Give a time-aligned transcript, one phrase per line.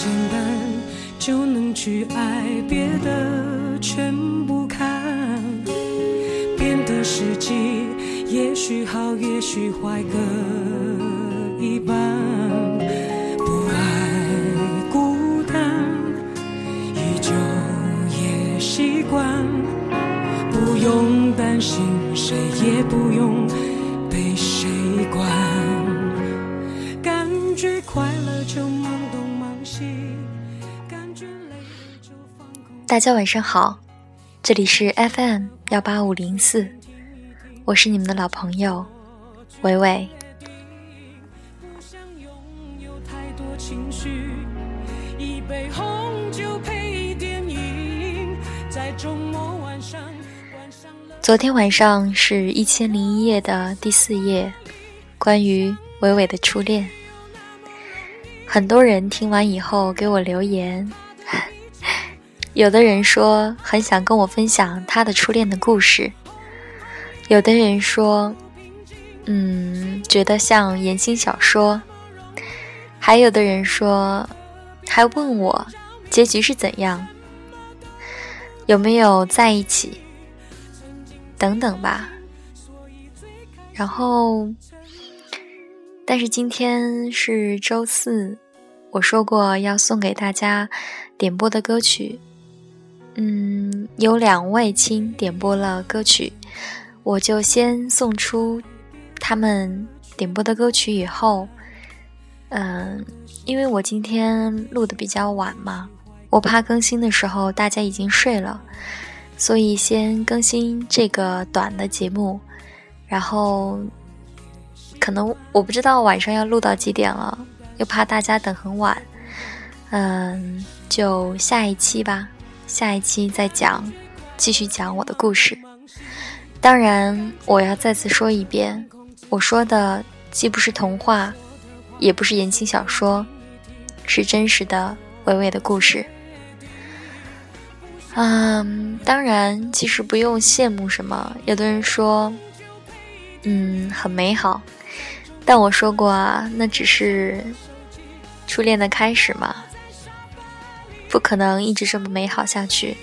[0.00, 0.40] 简单
[1.18, 4.14] 就能去爱，别的全
[4.46, 5.02] 不看。
[6.56, 7.88] 变的时机，
[8.28, 10.16] 也许好，也许坏，各
[11.60, 11.96] 一半。
[13.38, 13.74] 不爱
[14.92, 15.84] 孤单，
[16.94, 17.32] 依旧
[18.22, 19.26] 也习惯。
[20.52, 21.80] 不用担心，
[22.14, 23.48] 谁也不用
[32.88, 33.78] 大家晚上好，
[34.42, 36.66] 这里是 FM 幺八五零四，
[37.66, 38.82] 我是你们的老朋友
[39.60, 40.08] 伟伟。
[51.20, 54.50] 昨天晚上是一千零一夜的第四夜，
[55.18, 56.88] 关于伟伟的初恋。
[58.46, 60.90] 很多人听完以后给我留言，
[62.58, 66.10] 有的人说很想跟我分享他的初恋的故事，
[67.28, 68.34] 有的人说，
[69.26, 71.80] 嗯，觉得像言情小说，
[72.98, 74.28] 还有的人说，
[74.88, 75.68] 还问我
[76.10, 77.06] 结局是怎样，
[78.66, 80.00] 有没有在一起。
[81.38, 82.08] 等等吧。
[83.72, 84.48] 然后，
[86.04, 88.36] 但是今天是周四，
[88.90, 90.68] 我说过要送给大家
[91.16, 92.18] 点播的歌曲。
[93.20, 96.32] 嗯，有两位亲点播了歌曲，
[97.02, 98.62] 我就先送出
[99.18, 100.92] 他们点播的歌曲。
[100.92, 101.48] 以后，
[102.50, 103.04] 嗯，
[103.44, 105.90] 因为我今天录的比较晚嘛，
[106.30, 108.62] 我怕更新的时候大家已经睡了。
[109.36, 112.38] 所以先更新这个短的节目，
[113.08, 113.80] 然后
[115.00, 117.36] 可能我不知道晚上要录到几点了，
[117.78, 118.96] 又怕大家等很晚，
[119.90, 122.28] 嗯，就下一期吧，
[122.68, 123.90] 下一期再讲，
[124.36, 125.58] 继续讲我的故事。
[126.60, 128.86] 当然，我要再次说一遍，
[129.30, 131.32] 我说的既不是童话，
[131.98, 133.24] 也不是言情小说，
[134.04, 136.04] 是真实的娓娓的故事。
[138.14, 141.34] 嗯，当然，其实不用羡慕什么。
[141.46, 142.32] 有的人说，
[143.44, 144.60] 嗯，很美好，
[145.46, 147.42] 但我说过啊，那只是
[148.46, 149.56] 初恋的开始嘛，
[151.08, 152.96] 不可能一直这么美好下去，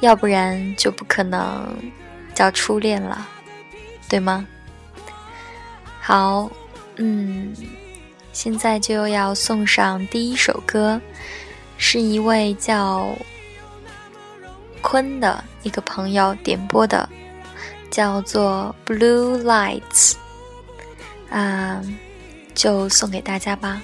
[0.00, 1.74] 要不然就不可能
[2.34, 3.26] 叫初恋了，
[4.08, 4.46] 对吗？
[6.00, 6.50] 好，
[6.96, 7.54] 嗯，
[8.32, 11.00] 现在就要送上第一首歌，
[11.76, 13.16] 是一位叫。
[14.84, 17.08] 坤的一个朋友点播的，
[17.88, 20.14] 叫做《Blue Lights》，
[21.30, 21.80] 啊，
[22.52, 23.80] 就送给大家吧。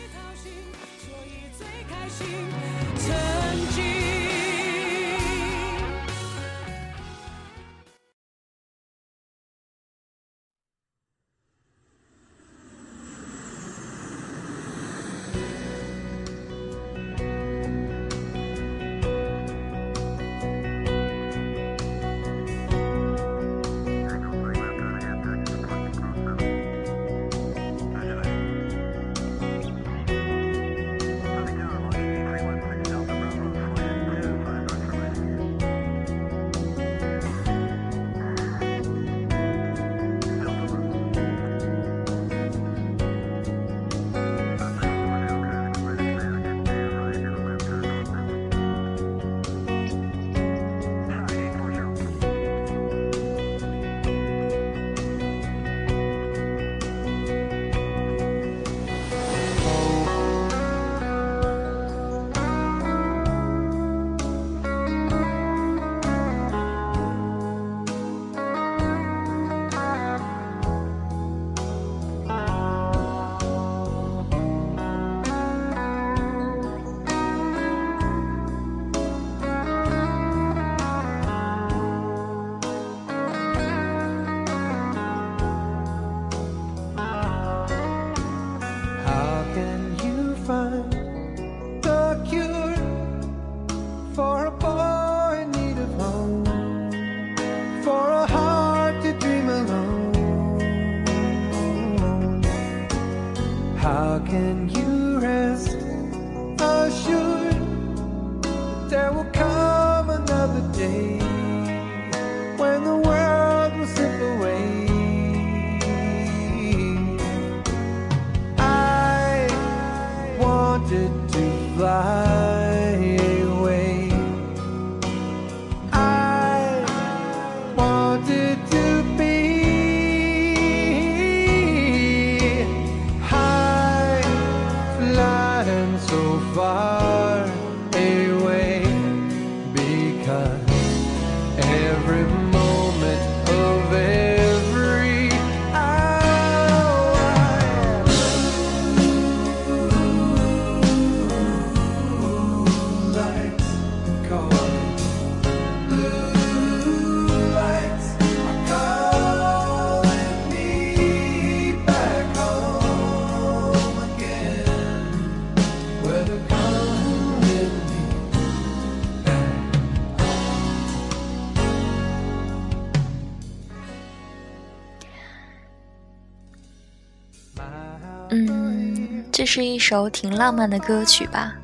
[178.31, 181.55] 嗯，这是一首挺浪漫的歌曲吧，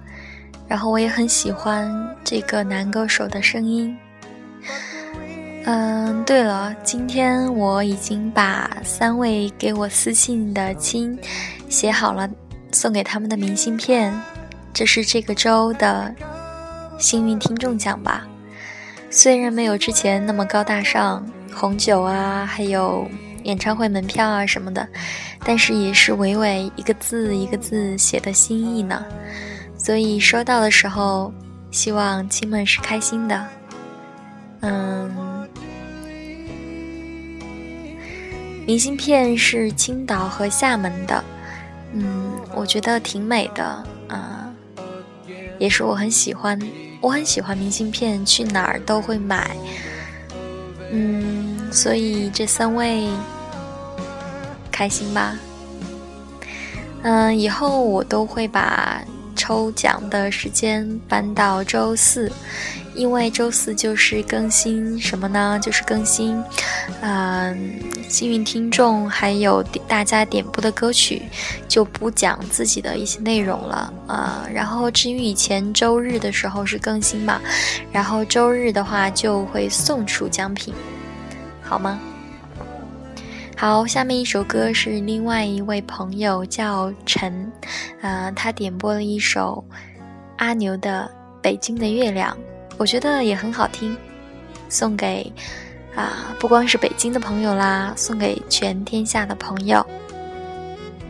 [0.66, 1.92] 然后我也很喜欢
[2.24, 3.96] 这个男歌手的声音。
[5.66, 11.18] 嗯，对了，今天我已经把三位给我私信的亲
[11.68, 12.28] 写好了，
[12.72, 14.14] 送给他们的明信片，
[14.72, 16.14] 这是这个周的
[16.98, 18.26] 幸运听众奖吧。
[19.10, 21.24] 虽然没有之前那么高大上，
[21.54, 23.08] 红酒啊，还有
[23.44, 24.86] 演唱会门票啊什么的，
[25.44, 29.04] 但是也是伟伟一个字一个字写的心意呢。
[29.78, 31.32] 所以收到的时候，
[31.70, 33.46] 希望亲们是开心的。
[34.60, 35.46] 嗯，
[38.66, 41.22] 明信片是青岛和厦门的，
[41.92, 43.62] 嗯，我觉得挺美的
[44.08, 44.48] 啊、
[45.58, 46.58] 也是我很喜欢，
[47.02, 49.54] 我很喜欢明信片，去哪儿都会买。
[50.90, 51.43] 嗯，
[51.74, 53.08] 所以这三位
[54.70, 55.36] 开心吧？
[57.02, 59.02] 嗯，以后我都会把
[59.34, 62.30] 抽奖的时间搬到周四，
[62.94, 65.58] 因为周四就是更新什么呢？
[65.60, 66.42] 就是更新，
[67.02, 67.78] 嗯，
[68.08, 71.22] 幸运听众还有大家点播的歌曲，
[71.68, 77.40] 就不讲自己的一些内容了啊、然后至于以前周日的时候是更新嘛，
[77.92, 80.72] 然后周日的话就会送出奖品，
[81.64, 81.98] 好吗？
[83.56, 87.50] 好，下面一首歌是另外一位朋友叫陈，
[88.02, 89.64] 啊、他点播了一首
[90.36, 92.36] 阿牛的《北京的月亮》，
[92.76, 93.96] 我觉得也很好听，
[94.68, 95.32] 送给
[95.94, 99.84] 啊、不光是北京的朋友啦，送给全天下的朋友。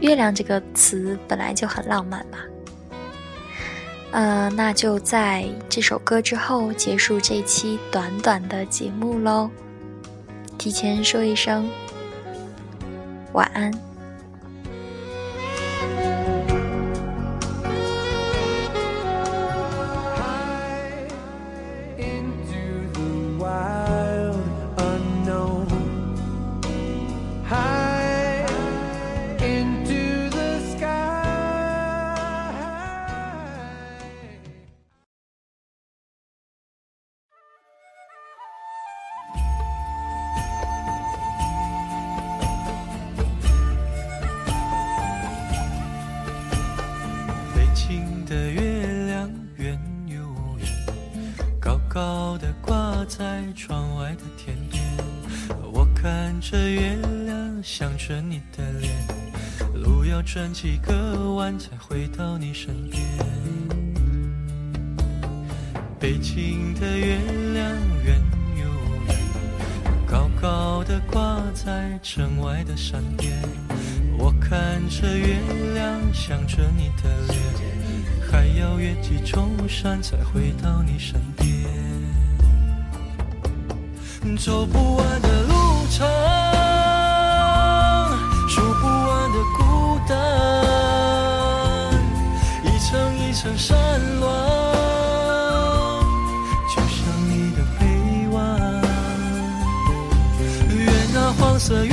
[0.00, 2.38] 月亮这个词本来就很浪漫嘛，
[4.10, 9.50] 呃，那就在这首歌之后结束这期短短的节目喽。
[10.64, 11.68] 提前说一声
[13.34, 13.70] 晚安。
[56.50, 58.92] 着月亮，想着你的脸，
[59.82, 63.02] 路要转几个弯才回到你身边。”
[65.98, 67.16] 北京的月
[67.54, 67.66] 亮
[68.04, 68.22] 圆
[68.58, 68.64] 又
[69.06, 69.16] 圆，
[70.06, 73.32] 高高的挂在城外的山边。
[74.18, 75.40] 我看着月
[75.72, 77.40] 亮，想着你的脸，
[78.30, 81.64] 还要越几重山才回到你身边。
[84.38, 86.06] 走不完的路程，
[89.56, 90.16] 孤单，
[92.62, 93.76] 一层一层山
[94.20, 94.26] 峦，
[96.74, 96.96] 就像
[97.28, 97.82] 你的臂
[98.32, 98.34] 弯。
[100.76, 101.84] 愿那黄色